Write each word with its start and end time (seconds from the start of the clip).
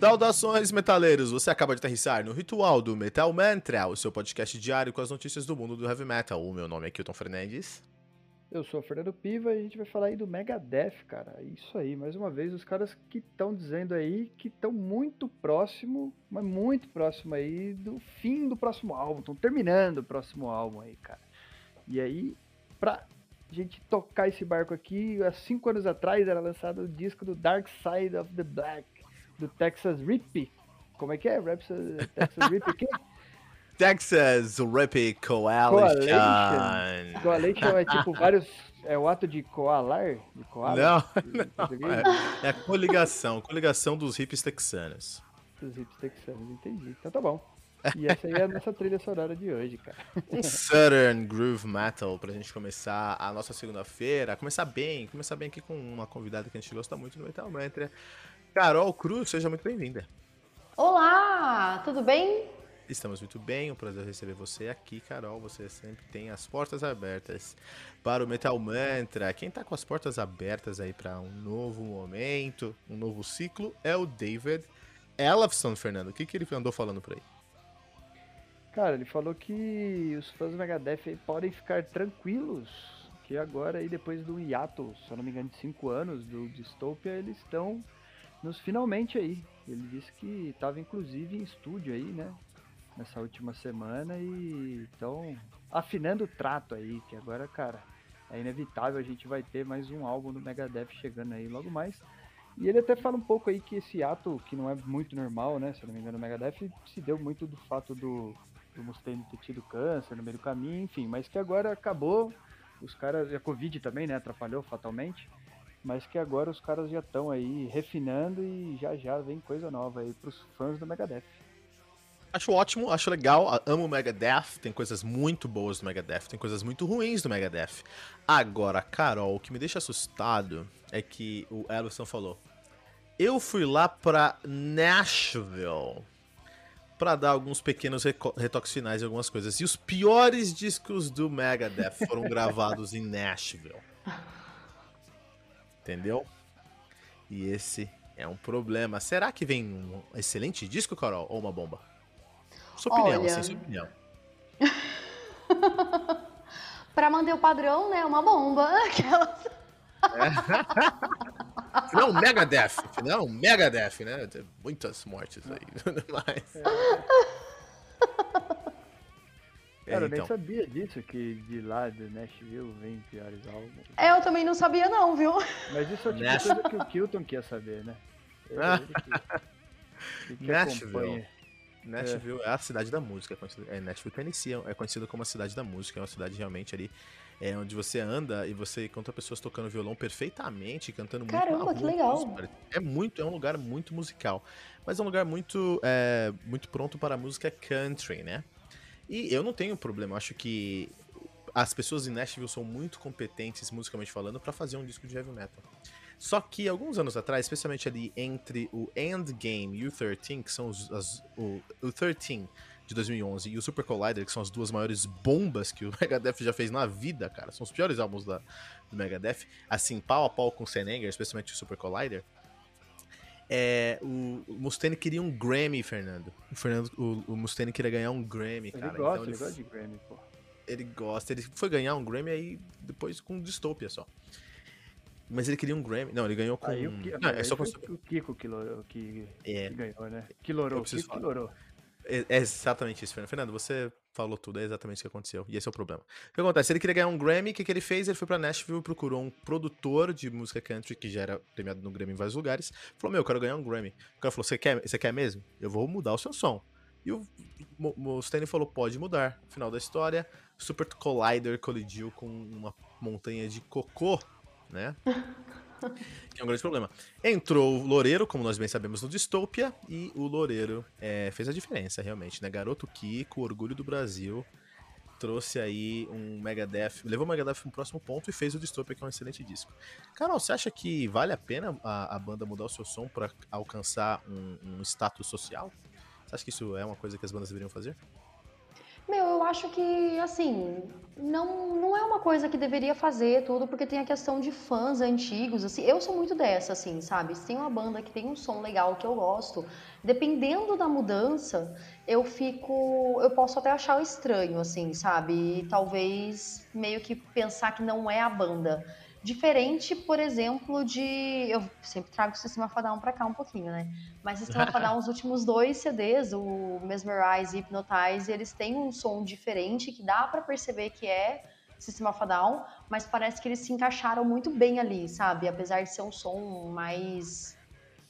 Saudações, 0.00 0.70
metaleiros! 0.70 1.30
Você 1.30 1.50
acaba 1.50 1.74
de 1.74 1.78
aterrissar 1.78 2.24
no 2.24 2.32
Ritual 2.32 2.82
do 2.82 2.94
Metal 2.94 3.32
Mantra, 3.32 3.86
o 3.86 3.96
seu 3.96 4.12
podcast 4.12 4.58
diário 4.58 4.92
com 4.92 5.00
as 5.00 5.10
notícias 5.10 5.46
do 5.46 5.56
mundo 5.56 5.76
do 5.76 5.88
heavy 5.88 6.04
metal. 6.04 6.42
O 6.42 6.52
meu 6.52 6.68
nome 6.68 6.86
é 6.86 6.90
Kilton 6.90 7.14
Fernandes. 7.14 7.82
Eu 8.50 8.62
sou 8.64 8.80
o 8.80 8.82
Fernando 8.82 9.12
Piva 9.12 9.52
e 9.52 9.58
a 9.58 9.62
gente 9.62 9.76
vai 9.76 9.86
falar 9.86 10.06
aí 10.06 10.16
do 10.16 10.26
Megadeth, 10.26 11.04
cara. 11.08 11.42
Isso 11.42 11.76
aí, 11.76 11.96
mais 11.96 12.14
uma 12.14 12.30
vez, 12.30 12.52
os 12.52 12.62
caras 12.62 12.96
que 13.08 13.18
estão 13.18 13.54
dizendo 13.54 13.94
aí 13.94 14.30
que 14.36 14.48
estão 14.48 14.70
muito 14.70 15.26
próximo, 15.26 16.14
mas 16.30 16.44
muito 16.44 16.88
próximo 16.90 17.34
aí 17.34 17.74
do 17.74 17.98
fim 18.20 18.46
do 18.46 18.56
próximo 18.56 18.94
álbum, 18.94 19.20
estão 19.20 19.34
terminando 19.34 19.98
o 19.98 20.04
próximo 20.04 20.48
álbum 20.50 20.80
aí, 20.80 20.96
cara. 21.02 21.20
E 21.88 22.00
aí, 22.00 22.36
pra 22.78 23.04
gente 23.50 23.80
tocar 23.90 24.28
esse 24.28 24.44
barco 24.44 24.74
aqui, 24.74 25.22
há 25.22 25.32
cinco 25.32 25.70
anos 25.70 25.86
atrás 25.86 26.28
era 26.28 26.40
lançado 26.40 26.82
o 26.82 26.88
disco 26.88 27.24
do 27.24 27.34
Dark 27.34 27.66
Side 27.68 28.16
of 28.16 28.32
the 28.34 28.44
Black, 28.44 28.86
do 29.38 29.48
Texas 29.48 30.00
Rip. 30.00 30.50
Como 30.98 31.12
é 31.12 31.16
que 31.16 31.28
é? 31.28 31.40
Texas 31.40 32.50
Rip 32.50 32.70
o 32.70 32.74
quê? 32.74 32.88
Texas 33.76 34.58
Rip 34.58 35.14
Coalition. 35.14 35.70
Coalition. 35.70 37.20
Coalition 37.22 37.78
é 37.78 37.84
tipo 37.84 38.12
vários. 38.12 38.46
É 38.84 38.96
o 38.98 39.08
ato 39.08 39.26
de 39.26 39.42
coalar? 39.42 40.16
De 40.36 40.44
coalar? 40.44 40.76
Não, 40.76 41.78
não 41.78 41.92
é, 41.92 42.02
é, 42.42 42.48
a 42.50 42.52
coligação. 42.52 43.40
coligação 43.40 43.96
dos 43.96 44.18
hips 44.18 44.42
texanos. 44.42 45.22
Dos 45.60 45.76
hips 45.76 45.96
texanos, 45.96 46.50
entendi. 46.50 46.90
Então 46.90 47.10
tá 47.10 47.20
bom. 47.20 47.54
E 47.96 48.06
essa 48.06 48.26
aí 48.26 48.32
é 48.32 48.42
a 48.42 48.48
nossa 48.48 48.72
trilha 48.72 48.98
sonora 48.98 49.36
de 49.36 49.52
hoje, 49.52 49.76
cara. 49.76 49.96
Um 50.30 50.42
Southern 50.42 51.26
Groove 51.26 51.66
Metal 51.66 52.18
pra 52.18 52.32
gente 52.32 52.52
começar 52.52 53.16
a 53.18 53.32
nossa 53.32 53.52
segunda-feira. 53.52 54.36
Começar 54.36 54.64
bem, 54.64 55.06
começar 55.08 55.36
bem 55.36 55.48
aqui 55.48 55.60
com 55.60 55.76
uma 55.76 56.06
convidada 56.06 56.48
que 56.48 56.56
a 56.56 56.60
gente 56.60 56.74
gosta 56.74 56.96
muito 56.96 57.18
do 57.18 57.24
Metal 57.24 57.50
Mantra. 57.50 57.90
Carol 58.54 58.94
Cruz, 58.94 59.30
seja 59.30 59.48
muito 59.48 59.64
bem-vinda. 59.64 60.06
Olá, 60.76 61.82
tudo 61.84 62.00
bem? 62.02 62.48
Estamos 62.88 63.20
muito 63.20 63.36
bem, 63.36 63.72
um 63.72 63.74
prazer 63.74 64.06
receber 64.06 64.32
você 64.32 64.68
aqui, 64.68 65.00
Carol. 65.00 65.40
Você 65.40 65.68
sempre 65.68 66.04
tem 66.12 66.30
as 66.30 66.46
portas 66.46 66.84
abertas 66.84 67.56
para 68.00 68.22
o 68.22 68.28
Metal 68.28 68.56
Mantra. 68.56 69.32
Quem 69.32 69.50
tá 69.50 69.64
com 69.64 69.74
as 69.74 69.84
portas 69.84 70.20
abertas 70.20 70.78
aí 70.78 70.92
para 70.92 71.18
um 71.20 71.32
novo 71.32 71.82
momento, 71.82 72.76
um 72.88 72.96
novo 72.96 73.24
ciclo, 73.24 73.74
é 73.82 73.96
o 73.96 74.06
David 74.06 74.62
Ellefson, 75.18 75.74
Fernando. 75.74 76.10
O 76.10 76.12
que, 76.12 76.24
que 76.24 76.36
ele 76.36 76.46
andou 76.52 76.70
falando 76.70 77.00
por 77.00 77.14
aí? 77.14 77.22
Cara, 78.72 78.94
ele 78.94 79.04
falou 79.04 79.34
que 79.34 80.14
os 80.16 80.30
fãs 80.30 80.52
do 80.52 80.56
Megadeth 80.56 81.18
podem 81.26 81.50
ficar 81.50 81.82
tranquilos, 81.82 82.70
que 83.24 83.36
agora 83.36 83.80
aí 83.80 83.88
depois 83.88 84.24
do 84.24 84.38
hiato, 84.38 84.94
se 85.04 85.10
eu 85.10 85.16
não 85.16 85.24
me 85.24 85.32
engano, 85.32 85.48
de 85.48 85.56
5 85.56 85.88
anos 85.88 86.24
do 86.24 86.48
Dystopia, 86.50 87.14
eles 87.14 87.36
estão 87.38 87.82
nos 88.44 88.60
finalmente 88.60 89.16
aí. 89.16 89.42
Ele 89.66 89.88
disse 89.88 90.12
que 90.12 90.50
estava 90.50 90.78
inclusive 90.78 91.36
em 91.36 91.42
estúdio 91.42 91.94
aí, 91.94 92.04
né? 92.04 92.30
Nessa 92.96 93.18
última 93.18 93.54
semana 93.54 94.16
e 94.18 94.86
estão 94.92 95.36
afinando 95.72 96.24
o 96.24 96.28
trato 96.28 96.74
aí, 96.74 97.00
que 97.08 97.16
agora, 97.16 97.48
cara, 97.48 97.82
é 98.30 98.38
inevitável, 98.38 99.00
a 99.00 99.02
gente 99.02 99.26
vai 99.26 99.42
ter 99.42 99.64
mais 99.64 99.90
um 99.90 100.06
álbum 100.06 100.32
do 100.32 100.40
Megadeth 100.40 100.90
chegando 101.00 101.32
aí 101.32 101.48
logo 101.48 101.70
mais. 101.70 102.00
E 102.58 102.68
ele 102.68 102.78
até 102.78 102.94
fala 102.94 103.16
um 103.16 103.20
pouco 103.20 103.50
aí 103.50 103.60
que 103.60 103.76
esse 103.76 104.00
ato, 104.02 104.40
que 104.46 104.54
não 104.54 104.70
é 104.70 104.76
muito 104.76 105.16
normal, 105.16 105.58
né? 105.58 105.72
Se 105.72 105.84
não 105.86 105.94
me 105.94 105.98
engano, 105.98 106.18
o 106.18 106.20
Megadeth 106.20 106.70
se 106.86 107.00
deu 107.00 107.18
muito 107.18 107.46
do 107.46 107.56
fato 107.56 107.94
do 107.94 108.34
do 108.74 108.82
Mustaine 108.82 109.24
ter 109.30 109.36
tido 109.38 109.62
câncer 109.62 110.16
no 110.16 110.22
meio 110.22 110.36
do 110.36 110.42
caminho, 110.42 110.82
enfim, 110.82 111.06
mas 111.06 111.28
que 111.28 111.38
agora 111.38 111.70
acabou, 111.70 112.34
os 112.82 112.92
caras, 112.92 113.32
a 113.32 113.38
Covid 113.38 113.78
também, 113.78 114.04
né, 114.04 114.16
atrapalhou 114.16 114.62
fatalmente, 114.62 115.30
mas 115.84 116.06
que 116.06 116.18
agora 116.18 116.50
os 116.50 116.58
caras 116.58 116.90
já 116.90 117.00
estão 117.00 117.30
aí 117.30 117.66
refinando 117.66 118.42
e 118.42 118.76
já 118.80 118.96
já 118.96 119.18
vem 119.18 119.38
coisa 119.38 119.70
nova 119.70 120.00
aí 120.00 120.14
pros 120.14 120.40
fãs 120.56 120.80
do 120.80 120.86
Megadeth. 120.86 121.22
Acho 122.32 122.50
ótimo, 122.50 122.90
acho 122.90 123.10
legal, 123.10 123.62
amo 123.64 123.84
o 123.84 123.88
Megadeth, 123.88 124.58
tem 124.60 124.72
coisas 124.72 125.04
muito 125.04 125.46
boas 125.46 125.78
do 125.78 125.86
Megadeth, 125.86 126.26
tem 126.28 126.38
coisas 126.38 126.64
muito 126.64 126.84
ruins 126.84 127.22
do 127.22 127.28
Megadeth. 127.28 127.84
Agora, 128.26 128.82
Carol, 128.82 129.36
o 129.36 129.38
que 129.38 129.52
me 129.52 129.58
deixa 129.58 129.78
assustado 129.78 130.66
é 130.90 131.00
que 131.00 131.46
o 131.48 131.64
Ellison 131.70 132.04
falou, 132.04 132.40
eu 133.18 133.38
fui 133.38 133.64
lá 133.64 133.88
pra 133.88 134.36
Nashville 134.44 136.02
para 136.98 137.14
dar 137.14 137.30
alguns 137.30 137.60
pequenos 137.60 138.02
retoques 138.36 138.72
finais 138.72 139.02
e 139.02 139.04
algumas 139.04 139.28
coisas. 139.30 139.60
E 139.60 139.64
os 139.64 139.76
piores 139.76 140.52
discos 140.52 141.10
do 141.10 141.30
Megadeth 141.30 142.06
foram 142.08 142.22
gravados 142.22 142.94
em 142.94 143.00
Nashville. 143.00 143.76
Entendeu? 145.84 146.26
E 147.28 147.46
esse 147.46 147.90
é 148.16 148.26
um 148.26 148.38
problema. 148.38 148.98
Será 149.00 149.30
que 149.30 149.44
vem 149.44 149.62
um 149.66 150.02
excelente 150.14 150.66
disco, 150.66 150.96
Carol, 150.96 151.26
ou 151.28 151.38
uma 151.38 151.52
bomba? 151.52 151.78
Sua 152.74 152.90
opinião, 152.90 153.20
Olha... 153.20 153.42
sua 153.42 153.54
opinião. 153.54 153.86
pra 156.94 157.10
manter 157.10 157.34
o 157.34 157.38
padrão, 157.38 157.90
né? 157.90 158.02
Uma 158.06 158.22
bomba. 158.22 158.66
Aquelas. 158.88 159.44
É. 160.04 160.30
Um 162.02 162.14
Megadeth. 162.14 162.76
Um 163.22 163.28
Megadeth, 163.28 164.04
né? 164.04 164.26
Muitas 164.62 165.04
mortes 165.04 165.42
aí. 165.50 165.66
Mas... 166.10 166.56
É, 166.56 166.62
Cara, 169.86 170.06
eu 170.06 170.08
nem 170.08 170.18
então. 170.18 170.26
sabia 170.26 170.66
disso, 170.66 171.02
que 171.02 171.34
de 171.46 171.60
lá 171.60 171.90
de 171.90 172.04
Nashville 172.08 172.74
vem 172.80 173.04
piores 173.10 173.46
álbuns. 173.46 173.70
É, 173.96 174.10
eu 174.10 174.22
também 174.22 174.44
não 174.44 174.54
sabia 174.54 174.88
não, 174.88 175.14
viu? 175.14 175.32
Mas 175.72 175.90
isso 175.90 176.08
é 176.08 176.38
tipo 176.38 176.62
coisa 176.62 176.68
que 176.70 176.76
o 176.76 176.84
Kilton 176.86 177.24
quer 177.24 177.42
saber, 177.42 177.84
né? 177.84 177.96
É 178.50 178.78
que, 180.26 180.36
que 180.36 180.46
Nashville. 180.46 181.26
Nashville 181.84 182.40
é. 182.40 182.44
é. 182.44 182.48
a 182.48 182.58
cidade 182.58 182.90
da 182.90 183.00
música. 183.00 183.36
É, 183.68 183.80
Nashville, 183.80 184.14
Tennessee 184.14 184.54
é 184.66 184.74
conhecido 184.74 185.06
como 185.06 185.22
a 185.22 185.26
cidade 185.26 185.54
da 185.54 185.62
música. 185.62 186.00
É 186.00 186.02
uma 186.02 186.06
cidade 186.06 186.34
realmente 186.34 186.74
ali 186.74 186.90
é 187.40 187.56
onde 187.56 187.74
você 187.74 188.00
anda 188.00 188.46
e 188.46 188.54
você 188.54 188.86
encontra 188.86 189.12
pessoas 189.12 189.40
tocando 189.40 189.68
violão 189.68 189.94
perfeitamente, 189.94 190.92
cantando 190.92 191.24
muito. 191.24 191.32
Caramba, 191.32 191.74
que 191.74 191.84
legal! 191.84 192.36
É 192.70 192.80
muito, 192.80 193.20
é 193.20 193.24
um 193.24 193.30
lugar 193.30 193.58
muito 193.58 193.94
musical, 193.94 194.44
mas 194.86 194.98
é 194.98 195.02
um 195.02 195.04
lugar 195.04 195.24
muito, 195.24 195.80
é, 195.82 196.32
muito 196.46 196.68
pronto 196.68 196.98
para 196.98 197.14
a 197.14 197.18
música 197.18 197.50
country, 197.50 198.22
né? 198.22 198.44
E 199.08 199.32
eu 199.32 199.42
não 199.42 199.52
tenho 199.52 199.76
problema, 199.76 200.16
acho 200.16 200.34
que 200.34 200.90
as 201.54 201.72
pessoas 201.72 202.06
em 202.06 202.10
Nashville 202.10 202.48
são 202.48 202.64
muito 202.64 202.98
competentes, 202.98 203.70
musicalmente 203.70 204.10
falando, 204.10 204.40
para 204.40 204.52
fazer 204.52 204.76
um 204.76 204.84
disco 204.84 205.06
de 205.06 205.16
heavy 205.16 205.30
metal. 205.30 205.62
Só 206.18 206.40
que 206.40 206.68
alguns 206.68 206.98
anos 206.98 207.16
atrás, 207.16 207.44
especialmente 207.44 207.88
ali 207.88 208.12
entre 208.16 208.68
o 208.72 208.90
Endgame 208.96 209.78
e 209.78 209.86
o 209.86 209.92
13, 209.92 210.42
que 210.42 210.50
são 210.50 210.68
os, 210.68 210.90
as, 210.90 211.22
o, 211.36 211.60
o 211.82 211.92
13 211.92 212.48
de 212.86 212.94
2011 212.94 213.50
e 213.50 213.56
o 213.56 213.62
Super 213.62 213.84
Collider, 213.84 214.24
que 214.24 214.32
são 214.32 214.42
as 214.42 214.50
duas 214.50 214.70
maiores 214.70 215.06
bombas 215.06 215.72
que 215.72 215.84
o 215.84 215.92
Megadeth 216.00 216.36
já 216.40 216.52
fez 216.52 216.70
na 216.70 216.86
vida, 216.86 217.28
cara. 217.28 217.52
São 217.52 217.64
os 217.64 217.72
piores 217.72 217.98
álbuns 217.98 218.24
da, 218.24 218.38
do 218.90 218.96
Megadeth. 218.96 219.46
Assim, 219.68 220.00
pau 220.00 220.24
a 220.24 220.30
pau 220.30 220.50
com 220.50 220.64
o 220.64 220.66
Senenger, 220.66 221.08
especialmente 221.08 221.52
o 221.52 221.56
Super 221.56 221.76
Collider. 221.76 222.24
É, 223.48 223.98
o, 224.02 224.42
o 224.48 224.54
Mustaine 224.54 224.96
queria 224.96 225.20
um 225.20 225.30
Grammy, 225.30 225.82
Fernando. 225.82 226.32
O, 226.50 226.54
Fernando, 226.54 226.90
o, 226.96 227.32
o 227.32 227.36
Mustaine 227.36 227.72
queria 227.72 227.90
ganhar 227.90 228.10
um 228.10 228.22
Grammy, 228.22 228.72
cara. 228.72 228.88
Ele 228.88 228.96
gosta, 228.96 229.20
então, 229.20 229.22
ele, 229.22 229.30
ele 229.30 229.38
gosta 229.38 229.54
de 229.54 229.62
Grammy, 229.62 230.00
pô. 230.08 230.18
Ele 230.66 230.84
gosta, 230.84 231.32
ele 231.32 231.42
foi 231.54 231.68
ganhar 231.68 231.94
um 231.94 232.04
Grammy 232.04 232.30
aí 232.30 232.60
depois 232.80 233.20
com 233.20 233.40
Dystopia 233.40 233.88
só. 233.90 234.06
Mas 235.28 235.48
ele 235.48 235.56
queria 235.56 235.74
um 235.74 235.82
Grammy. 235.82 236.12
Não, 236.12 236.24
ele 236.24 236.34
ganhou 236.34 236.56
com. 236.56 236.70
Aí, 236.70 236.86
o, 236.86 236.92
não, 237.20 237.30
é 237.30 237.42
só 237.44 237.56
com... 237.56 237.64
o 237.64 237.98
Kiko 237.98 238.34
que, 238.34 238.48
que, 238.88 239.28
é. 239.44 239.68
que 239.68 239.74
ganhou, 239.74 240.10
né? 240.10 240.28
Que 240.42 240.52
lorou, 240.52 240.82
Kiko 240.82 241.08
que 241.10 241.18
lorou. 241.18 241.50
É, 242.04 242.24
é 242.28 242.36
exatamente 242.38 243.04
isso, 243.04 243.14
Fernando. 243.14 243.28
Fernando, 243.28 243.52
você 243.52 243.92
falou 244.14 244.38
tudo, 244.38 244.60
é 244.60 244.62
exatamente 244.62 244.98
o 244.98 245.02
que 245.02 245.06
aconteceu. 245.08 245.44
E 245.48 245.56
esse 245.56 245.68
é 245.68 245.70
o 245.70 245.72
problema. 245.72 246.00
O 246.30 246.34
que 246.34 246.40
acontece? 246.40 246.72
Ele 246.72 246.80
queria 246.80 246.94
ganhar 246.94 247.08
um 247.08 247.18
Grammy, 247.18 247.50
o 247.50 247.54
que, 247.54 247.64
que 247.64 247.72
ele 247.72 247.80
fez? 247.80 248.08
Ele 248.08 248.14
foi 248.14 248.26
pra 248.26 248.38
Nashville 248.38 248.80
procurou 248.80 249.20
um 249.20 249.30
produtor 249.30 250.14
de 250.14 250.30
música 250.30 250.60
country, 250.60 250.94
que 250.94 251.10
já 251.10 251.22
era 251.22 251.40
premiado 251.54 251.82
no 251.82 251.90
Grammy 251.90 252.12
em 252.12 252.16
vários 252.16 252.34
lugares. 252.34 252.72
Falou: 252.96 253.12
Meu, 253.12 253.20
eu 253.20 253.24
quero 253.24 253.40
ganhar 253.40 253.56
um 253.56 253.62
Grammy. 253.62 253.92
O 254.16 254.20
cara 254.20 254.30
falou: 254.30 254.44
Você 254.44 254.56
quer, 254.56 254.80
quer 254.80 255.12
mesmo? 255.12 255.42
Eu 255.60 255.68
vou 255.68 255.86
mudar 255.88 256.14
o 256.14 256.18
seu 256.18 256.32
som. 256.32 256.62
E 257.04 257.12
o 257.12 257.26
Mustaine 257.78 258.46
falou: 258.46 258.66
Pode 258.66 258.98
mudar. 258.98 259.42
Final 259.50 259.70
da 259.70 259.78
história: 259.78 260.26
Super 260.56 260.86
Collider 260.86 261.58
colidiu 261.58 262.10
com 262.12 262.26
uma 262.26 262.72
montanha 263.00 263.48
de 263.48 263.60
cocô, 263.60 264.18
né? 264.70 264.94
que 266.34 266.40
é 266.40 266.44
um 266.44 266.46
grande 266.46 266.62
problema. 266.62 266.90
Entrou 267.22 267.80
o 267.80 267.86
Loureiro, 267.86 268.26
como 268.26 268.44
nós 268.44 268.58
bem 268.58 268.68
sabemos, 268.68 269.02
no 269.02 269.08
Dystopia, 269.08 269.74
e 269.88 270.12
o 270.14 270.26
Loureiro 270.26 270.84
é, 271.00 271.30
fez 271.32 271.48
a 271.48 271.52
diferença, 271.52 272.02
realmente, 272.02 272.42
né? 272.42 272.50
Garoto 272.50 272.86
Kiko, 272.86 273.42
orgulho 273.42 273.74
do 273.74 273.84
Brasil, 273.84 274.44
trouxe 275.18 275.58
aí 275.58 276.06
um 276.10 276.40
Megadeth, 276.40 277.02
levou 277.04 277.24
o 277.26 277.28
Megadeth 277.28 277.54
para 277.54 277.68
um 277.68 277.70
próximo 277.70 278.00
ponto 278.00 278.28
e 278.28 278.32
fez 278.32 278.54
o 278.54 278.58
Dystopia, 278.58 278.94
que 278.94 279.02
é 279.02 279.06
um 279.06 279.08
excelente 279.08 279.42
disco. 279.42 279.72
Carol, 280.14 280.38
você 280.38 280.52
acha 280.52 280.70
que 280.70 281.08
vale 281.08 281.32
a 281.32 281.36
pena 281.36 281.78
a, 281.82 282.16
a 282.16 282.18
banda 282.18 282.44
mudar 282.44 282.64
o 282.64 282.68
seu 282.68 282.84
som 282.84 283.08
para 283.08 283.30
alcançar 283.50 284.22
um, 284.28 284.58
um 284.62 284.82
status 284.82 285.26
social? 285.26 285.72
Você 286.26 286.34
acha 286.34 286.44
que 286.44 286.50
isso 286.50 286.76
é 286.76 286.84
uma 286.84 286.96
coisa 286.96 287.16
que 287.16 287.24
as 287.24 287.32
bandas 287.32 287.48
deveriam 287.48 287.70
fazer? 287.70 287.96
Meu, 289.08 289.24
eu 289.24 289.42
acho 289.42 289.68
que, 289.68 290.18
assim, 290.18 290.82
não, 291.16 291.76
não 291.76 291.96
é 291.96 292.02
uma 292.02 292.18
coisa 292.18 292.48
que 292.48 292.56
deveria 292.56 292.94
fazer 292.94 293.44
tudo, 293.44 293.66
porque 293.68 293.86
tem 293.86 293.98
a 294.00 294.04
questão 294.04 294.40
de 294.40 294.50
fãs 294.50 295.00
antigos, 295.00 295.64
assim. 295.64 295.82
Eu 295.82 296.00
sou 296.00 296.16
muito 296.16 296.34
dessa, 296.34 296.72
assim, 296.72 297.00
sabe? 297.00 297.34
Se 297.34 297.46
tem 297.46 297.56
uma 297.56 297.70
banda 297.70 298.02
que 298.02 298.10
tem 298.10 298.26
um 298.26 298.34
som 298.34 298.60
legal 298.60 298.96
que 298.96 299.06
eu 299.06 299.14
gosto, 299.14 299.64
dependendo 300.02 300.76
da 300.76 300.88
mudança, 300.88 301.76
eu 302.06 302.24
fico. 302.24 303.20
Eu 303.22 303.30
posso 303.30 303.58
até 303.58 303.70
achar 303.70 304.02
estranho, 304.02 304.58
assim, 304.58 304.92
sabe? 304.92 305.32
E 305.60 305.68
talvez 305.68 306.66
meio 306.74 307.00
que 307.00 307.14
pensar 307.14 307.72
que 307.72 307.82
não 307.82 308.10
é 308.10 308.20
a 308.20 308.28
banda. 308.28 308.84
Diferente, 309.24 309.96
por 309.96 310.20
exemplo, 310.20 310.84
de. 310.84 311.00
Eu 311.48 311.62
sempre 311.80 312.10
trago 312.10 312.34
o 312.34 312.36
Sistema 312.36 312.68
Fadal 312.68 313.00
pra 313.00 313.10
cá 313.10 313.24
um 313.24 313.32
pouquinho, 313.32 313.72
né? 313.72 313.90
Mas 314.22 314.42
o 314.42 314.44
Sistema 314.44 314.70
Fadal, 314.70 314.98
os 314.98 315.08
últimos 315.08 315.46
dois 315.46 315.78
CDs, 315.78 316.34
o 316.34 316.78
Mesmerize 316.82 317.56
e 317.56 317.60
Hypnotize, 317.60 318.30
eles 318.30 318.52
têm 318.52 318.76
um 318.76 318.92
som 318.92 319.24
diferente 319.24 319.90
que 319.92 320.02
dá 320.02 320.24
para 320.26 320.42
perceber 320.42 320.90
que 320.90 321.06
é 321.06 321.42
Sistema 321.78 322.12
Fadal, 322.12 322.68
mas 322.90 323.06
parece 323.06 323.40
que 323.40 323.48
eles 323.48 323.60
se 323.60 323.72
encaixaram 323.72 324.26
muito 324.26 324.50
bem 324.50 324.78
ali, 324.78 325.08
sabe? 325.08 325.48
Apesar 325.48 325.80
de 325.80 325.88
ser 325.88 326.02
um 326.02 326.12
som 326.12 326.70
mais. 326.74 327.56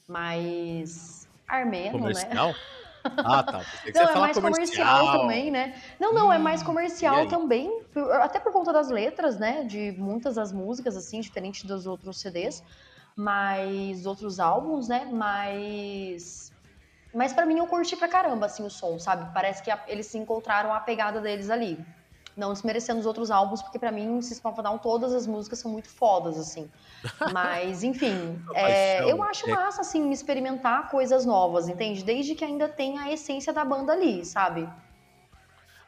mais. 0.08 1.28
armeno, 1.46 2.00
Comercial? 2.00 2.48
né? 2.48 2.54
Ah, 3.22 3.42
tá. 3.42 3.66
Não, 3.94 4.02
você 4.02 4.04
ia 4.04 4.08
é 4.08 4.08
falar 4.08 4.28
mais 4.30 4.38
comercial. 4.40 5.06
também, 5.10 5.50
né? 5.50 5.74
Não, 6.00 6.14
não, 6.14 6.32
é 6.32 6.38
mais 6.38 6.62
Hum, 6.62 6.62
comercial 6.62 7.26
também, 7.26 7.70
até 8.22 8.40
por 8.40 8.52
conta 8.52 8.72
das 8.72 8.88
letras, 8.90 9.38
né? 9.38 9.64
De 9.64 9.92
muitas 9.92 10.34
das 10.36 10.52
músicas, 10.52 10.96
assim, 10.96 11.20
diferente 11.20 11.66
dos 11.66 11.86
outros 11.86 12.20
CDs, 12.20 12.62
mas 13.16 14.06
outros 14.06 14.38
álbuns, 14.40 14.88
né? 14.88 15.04
Mas. 15.06 16.52
Mas 17.14 17.32
pra 17.32 17.46
mim 17.46 17.58
eu 17.58 17.66
curti 17.68 17.96
pra 17.96 18.08
caramba, 18.08 18.46
assim, 18.46 18.64
o 18.64 18.70
som, 18.70 18.98
sabe? 18.98 19.32
Parece 19.34 19.62
que 19.62 19.70
eles 19.88 20.06
se 20.08 20.18
encontraram 20.18 20.72
a 20.74 20.80
pegada 20.80 21.20
deles 21.20 21.50
ali. 21.50 21.78
Não 22.36 22.52
desmerecendo 22.52 22.98
os 22.98 23.06
outros 23.06 23.30
álbuns, 23.30 23.62
porque 23.62 23.78
pra 23.78 23.92
mim, 23.92 24.20
System 24.20 24.52
Down, 24.54 24.78
todas 24.78 25.12
as 25.12 25.26
músicas 25.26 25.60
são 25.60 25.70
muito 25.70 25.88
fodas, 25.88 26.36
assim. 26.36 26.68
Mas, 27.32 27.82
enfim, 27.84 28.42
é, 28.54 29.08
eu 29.08 29.22
acho 29.22 29.48
É. 29.48 29.50
massa, 29.52 29.82
assim, 29.82 30.10
experimentar 30.10 30.90
coisas 30.90 31.24
novas, 31.24 31.68
entende? 31.68 32.02
Desde 32.02 32.34
que 32.34 32.44
ainda 32.44 32.68
tenha 32.68 33.02
a 33.02 33.12
essência 33.12 33.52
da 33.52 33.64
banda 33.64 33.92
ali, 33.92 34.24
sabe? 34.24 34.68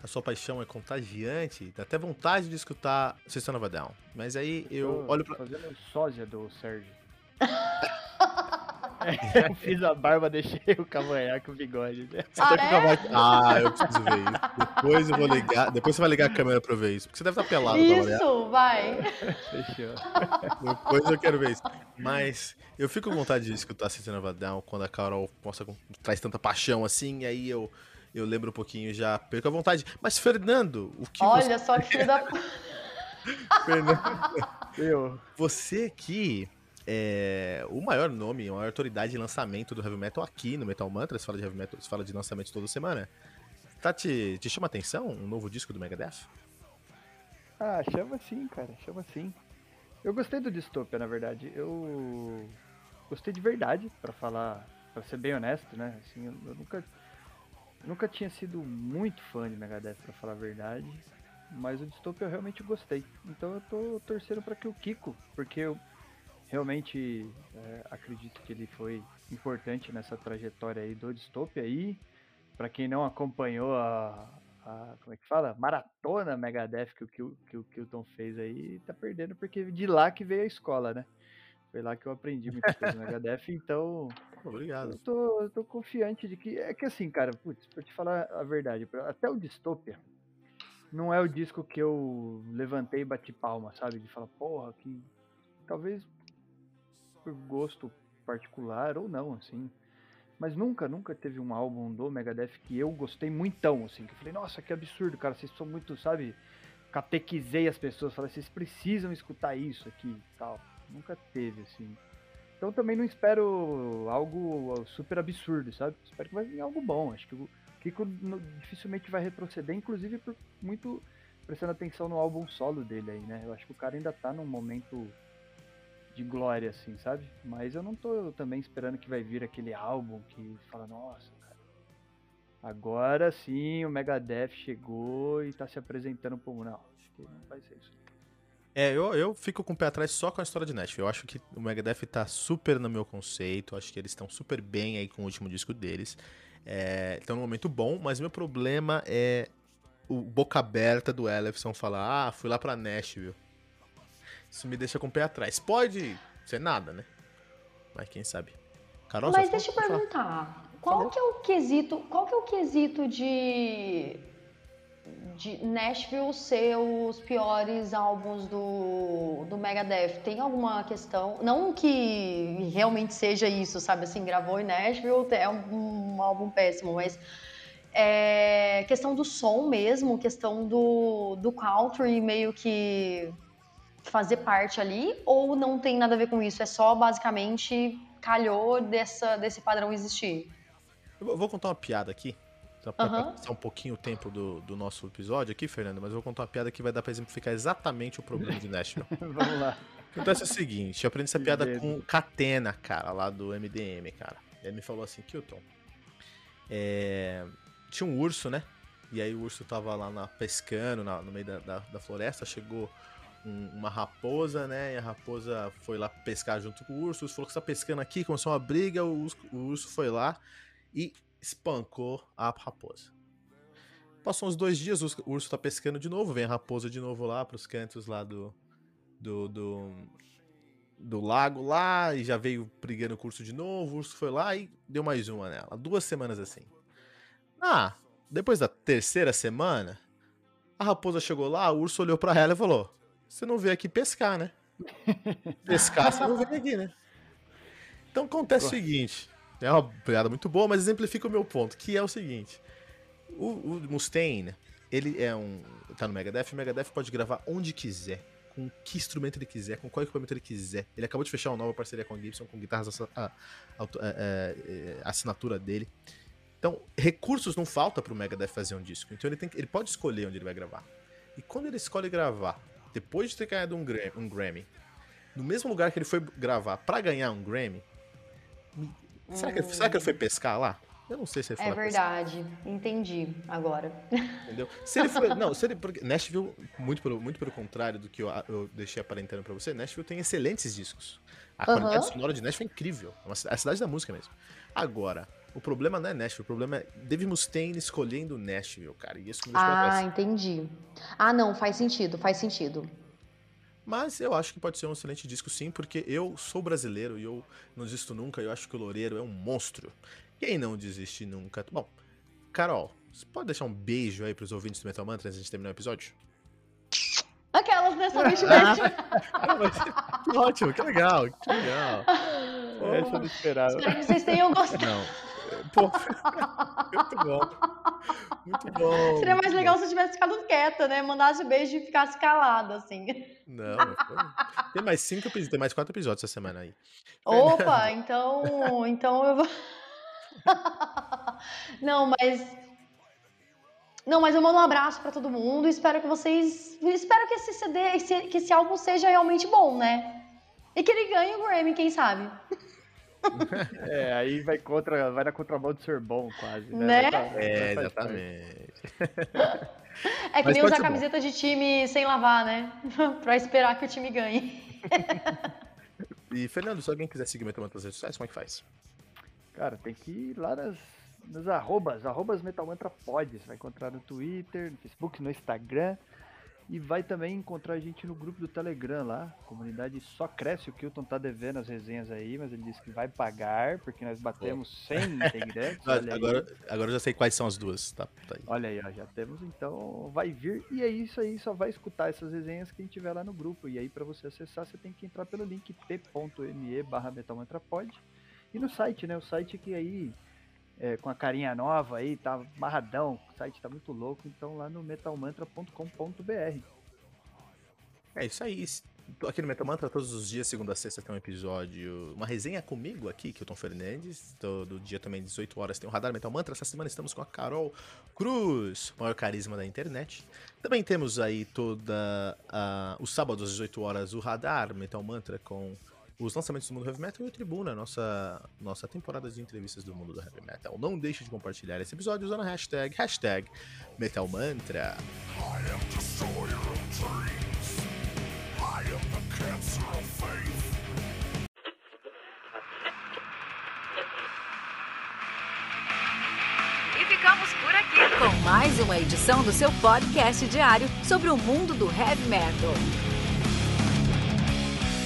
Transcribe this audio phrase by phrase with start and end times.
[0.02, 3.90] A sua paixão é contagiante, dá até vontade de escutar System of a Down.
[4.14, 5.36] Mas aí eu Tô olho pra.
[5.36, 6.92] Fazendo sósia do Sérgio.
[9.48, 12.08] eu fiz a barba, deixei o cavanhaque, o bigode.
[12.12, 12.24] né?
[12.32, 12.70] Você Ah, tá com é?
[12.70, 14.56] cavanhaque- Ah, eu preciso ver isso.
[14.58, 15.70] Depois eu vou ligar.
[15.70, 17.08] Depois você vai ligar a câmera pra eu ver isso.
[17.08, 17.78] Porque você deve estar pelado.
[17.78, 19.02] Isso, vai.
[19.50, 19.94] Fechou.
[20.62, 21.62] Depois eu quero ver isso.
[21.98, 25.66] Mas eu fico com vontade de escutar System of a Down quando a Carol mostra
[26.02, 27.70] traz tanta paixão assim, e aí eu,
[28.14, 29.84] eu lembro um pouquinho e já perco a vontade.
[30.00, 32.18] Mas, Fernando, o que Olha só que filho da.
[32.24, 32.40] você.
[33.64, 33.98] Fernando,
[34.78, 36.48] Eu, você que
[36.86, 40.88] é o maior nome, a maior autoridade de lançamento do heavy metal aqui no Metal
[40.88, 43.08] Mantra, fala de heavy metal, fala de lançamento toda semana.
[43.82, 46.26] Tá te, te chama atenção um novo disco do Megadeth?
[47.58, 49.32] Ah, chama sim, cara, chama sim.
[50.04, 51.50] Eu gostei do Dystopia, na verdade.
[51.54, 52.48] Eu
[53.08, 55.98] gostei de verdade, pra falar, pra ser bem honesto, né?
[56.00, 56.84] Assim, eu, eu nunca
[57.84, 60.88] nunca tinha sido muito fã de Megadeth, pra falar a verdade,
[61.52, 63.04] mas o Dystopia eu realmente gostei.
[63.24, 65.78] Então eu tô torcendo pra que o Kiko, porque eu
[66.46, 71.98] realmente é, acredito que ele foi importante nessa trajetória aí do Dystopia e
[72.56, 74.24] pra quem não acompanhou a,
[74.64, 75.54] a- como é que fala?
[75.58, 80.10] Maratona Megadeth que o, Kil- que o Kilton fez aí, tá perdendo, porque de lá
[80.10, 81.06] que veio a escola, né?
[81.72, 84.92] Foi lá que eu aprendi muita coisa no Megadeth, então Obrigado.
[84.92, 86.58] eu tô, eu tô confiante de que.
[86.58, 89.98] É que assim, cara, putz, pra te falar a verdade, até o Dystopia
[90.90, 94.00] não é o disco que eu levantei e bati palma, sabe?
[94.00, 95.04] De falar, porra, que.
[95.66, 96.06] Talvez
[97.34, 97.90] gosto
[98.24, 99.70] particular ou não, assim.
[100.38, 104.04] Mas nunca, nunca teve um álbum do Megadeth que eu gostei muitão, assim.
[104.04, 106.34] Que eu falei, nossa, que absurdo, cara, vocês são muito, sabe?
[106.92, 110.60] Catequizei as pessoas, falei, vocês precisam escutar isso aqui tal.
[110.90, 111.96] Nunca teve, assim.
[112.56, 115.96] Então também não espero algo super absurdo, sabe?
[116.04, 117.12] Espero que vai vir algo bom.
[117.12, 117.48] Acho que o
[117.80, 118.06] Kiko
[118.60, 121.02] dificilmente vai retroceder, inclusive por muito
[121.46, 123.42] prestando atenção no álbum solo dele aí, né?
[123.44, 125.06] Eu acho que o cara ainda tá num momento
[126.16, 127.30] de glória, assim, sabe?
[127.44, 131.56] Mas eu não tô também esperando que vai vir aquele álbum que fala, nossa, cara.
[132.62, 136.70] Agora sim o Megadeth chegou e tá se apresentando pro mundo.
[136.70, 137.94] Não, acho que não vai ser isso.
[138.74, 141.02] É, eu, eu fico com o pé atrás só com a história de Nashville.
[141.02, 143.76] Eu acho que o Megadeth tá super no meu conceito.
[143.76, 146.16] Acho que eles estão super bem aí com o último disco deles.
[146.64, 149.48] É, estão num momento bom, mas meu problema é
[150.08, 153.34] o boca aberta do Ellefson falar: Ah, fui lá pra Nashville.
[154.50, 155.58] Isso me deixa com o pé atrás.
[155.58, 157.04] Pode ser nada, né?
[157.94, 158.52] Mas quem sabe.
[159.08, 161.10] Carol, Mas deixa eu perguntar, qual Falou.
[161.10, 164.18] que é o quesito, qual que é o quesito de
[165.36, 170.20] de Nashville ser os piores álbuns do, do Megadeth?
[170.24, 171.38] Tem alguma questão?
[171.42, 174.04] Não que realmente seja isso, sabe?
[174.04, 177.18] Assim, gravou em Nashville, é um, um álbum péssimo, mas
[177.92, 183.32] é questão do som mesmo, questão do, do country meio que
[184.10, 186.62] fazer parte ali, ou não tem nada a ver com isso?
[186.62, 190.50] É só basicamente calhou dessa, desse padrão existir?
[191.20, 192.36] Eu vou- contar uma piada aqui.
[192.82, 193.32] Só pra Aham.
[193.32, 196.42] passar um pouquinho o tempo do, do nosso episódio aqui, Fernando, mas eu vou contar
[196.42, 199.06] uma piada que vai dar pra exemplificar exatamente o problema de Nashville.
[199.18, 199.76] Vamos lá.
[200.12, 201.80] Acontece o seguinte, eu aprendi essa piada Beleza.
[201.82, 204.36] com Catena, cara, lá do MDM, cara.
[204.62, 205.58] Ele me falou assim, Kilton,
[206.70, 207.44] é,
[207.90, 208.62] tinha um urso, né?
[209.12, 212.44] E aí o urso tava lá na, pescando na- no meio da, da, da floresta,
[212.44, 212.90] chegou
[213.46, 214.94] um- uma raposa, né?
[214.94, 217.60] E a raposa foi lá pescar junto com o urso, o urso falou que você
[217.60, 220.38] tá pescando aqui, começou uma briga, o urso, o urso foi lá
[220.92, 223.14] e espancou a raposa.
[224.24, 227.24] Passou uns dois dias, o urso tá pescando de novo, vem a raposa de novo
[227.24, 228.52] lá pros cantos lá do.
[229.20, 229.48] do.
[229.48, 229.94] do,
[230.98, 233.94] do lago lá, e já veio brigando o urso de novo.
[233.94, 235.76] O urso foi lá e deu mais uma nela.
[235.76, 236.62] Duas semanas assim.
[237.60, 237.94] Ah,
[238.30, 240.00] depois da terceira semana,
[240.78, 242.92] a raposa chegou lá, o urso olhou para ela e falou:
[243.28, 244.52] Você não veio aqui pescar, né?
[245.64, 246.92] Pescar, você não veio aqui, né?
[248.10, 249.28] Então acontece o seguinte:
[249.60, 252.60] é uma piada muito boa, mas exemplifica o meu ponto, que é o seguinte:
[253.30, 254.54] o, o Mustaine,
[254.90, 255.62] ele é um.
[255.96, 259.88] tá no Megadeth, o Megadeth pode gravar onde quiser, com que instrumento ele quiser, com
[259.88, 260.86] qual equipamento ele quiser.
[260.96, 263.24] Ele acabou de fechar uma nova parceria com a Gibson, com guitarras a, a,
[263.78, 263.84] a,
[265.04, 265.88] a assinatura dele.
[266.58, 269.12] Então, recursos não falta pro Megadeth fazer um disco.
[269.12, 270.82] Então ele, tem, ele pode escolher onde ele vai gravar.
[271.36, 272.58] E quando ele escolhe gravar,
[272.96, 274.66] depois de ter ganhado um Grammy, um Grammy
[275.34, 277.82] no mesmo lugar que ele foi gravar para ganhar um Grammy,
[279.34, 280.80] será, que, será que ele foi pescar lá?
[281.10, 282.72] Eu não sei se ele foi É verdade, pescar.
[282.72, 283.92] entendi agora.
[284.44, 284.66] Entendeu?
[284.86, 285.28] Se ele foi.
[285.34, 285.76] Não, se ele.
[285.76, 289.74] Porque Nashville, muito pelo, muito pelo contrário do que eu, eu deixei aparentando pra você,
[289.74, 291.20] Nashville tem excelentes discos.
[291.58, 291.80] A uhum.
[291.80, 293.14] qualidade sonora de Nashville é incrível.
[293.26, 294.32] É, é a cidade da música mesmo.
[294.74, 299.18] Agora, o problema não é Nashville, o problema é Dave Mustaine escolhendo Nashville, cara.
[299.18, 300.68] E isso me Ah, entendi.
[301.18, 302.88] Ah, não, faz sentido, faz sentido.
[303.84, 307.24] Mas eu acho que pode ser um excelente disco sim, porque eu sou brasileiro e
[307.24, 307.42] eu
[307.74, 308.42] não desisto nunca.
[308.42, 309.90] Eu acho que o Loureiro é um monstro.
[310.38, 311.64] Quem não desiste nunca?
[311.72, 311.88] Bom,
[312.52, 315.70] Carol, você pode deixar um beijo aí pros ouvintes do Metal Mantra antes de terminar
[315.70, 316.12] o episódio?
[317.52, 318.08] Aquelas, né?
[319.58, 319.84] Beijo.
[320.24, 322.04] que ótimo, que legal, que legal.
[322.94, 323.78] Essa eu não esperava.
[323.78, 324.84] Espero que vocês tenham gostado.
[324.84, 325.02] Não.
[325.72, 325.90] Pô,
[326.92, 327.40] muito bom.
[328.46, 329.16] Muito bom.
[329.18, 329.80] Seria mais legal bom.
[329.80, 331.02] se eu tivesse ficado quieta, né?
[331.02, 333.06] Mandasse beijo e ficasse calada, assim.
[333.46, 333.76] Não,
[334.72, 336.74] tem mais cinco episódios, tem mais quatro episódios essa semana aí.
[337.24, 339.48] Opa, então, então eu vou.
[341.82, 342.46] Não, mas
[344.06, 345.66] não, mas eu mando um abraço para todo mundo.
[345.66, 347.98] Espero que vocês, espero que esse CD,
[348.28, 350.22] que esse álbum seja realmente bom, né?
[350.76, 352.30] E que ele ganhe o Grammy, quem sabe?
[353.88, 356.74] É, aí vai contra, vai na contramão de ser bom, quase.
[356.74, 357.10] Né?
[357.10, 357.32] né?
[357.36, 358.82] é, exatamente.
[360.32, 362.70] É que Mas nem usar camiseta de time sem lavar, né?
[363.24, 364.62] pra esperar que o time ganhe.
[366.30, 368.34] e, Fernando, se alguém quiser seguir o Metal Mantra nas redes sociais, como é que
[368.34, 368.62] faz?
[369.54, 370.76] Cara, tem que ir lá nas,
[371.28, 373.38] nas arrobas, arrobas Metal Mantra pode.
[373.38, 375.96] Você vai encontrar no Twitter, no Facebook, no Instagram.
[376.68, 379.34] E vai também encontrar a gente no grupo do Telegram lá.
[379.40, 380.68] A comunidade só cresce.
[380.68, 384.20] O Kilton tá devendo as resenhas aí, mas ele disse que vai pagar, porque nós
[384.20, 384.94] batemos Pô.
[384.94, 385.86] 100 integrantes.
[385.86, 387.92] agora, agora eu já sei quais são as duas.
[387.92, 390.64] Tá, tá olha aí, ó, já temos, então vai vir.
[390.72, 393.68] E é isso aí, só vai escutar essas resenhas quem tiver lá no grupo.
[393.68, 397.92] E aí, para você acessar, você tem que entrar pelo link t.me barra metalmantrapod.
[398.52, 399.16] E no site, né?
[399.16, 400.12] O site que aí
[400.78, 404.68] é, com a carinha nova aí, tá marradão, o site tá muito louco, então lá
[404.68, 406.60] no metalmantra.com.br.
[408.14, 408.64] É isso aí.
[409.28, 412.60] Aqui no Metal Mantra, todos os dias, segunda a sexta, tem um episódio, uma resenha
[412.60, 414.34] comigo aqui, Kilton Fernandes.
[414.40, 416.52] Todo dia também, 18 horas, tem o Radar Metal Mantra.
[416.52, 417.72] Essa semana estamos com a Carol
[418.16, 420.26] Cruz, maior carisma da internet.
[420.60, 425.76] Também temos aí toda uh, os sábados às 18 horas o Radar Metal Mantra com
[426.18, 429.94] os lançamentos do mundo heavy metal e o Tribuna, nossa, nossa temporada de entrevistas do
[429.94, 430.78] mundo do heavy metal.
[430.78, 433.50] Não deixe de compartilhar esse episódio usando a hashtag, hashtag
[433.98, 434.96] Metal Mantra.
[446.98, 451.74] E ficamos por aqui com mais uma edição do seu podcast diário sobre o mundo
[451.74, 453.15] do heavy metal.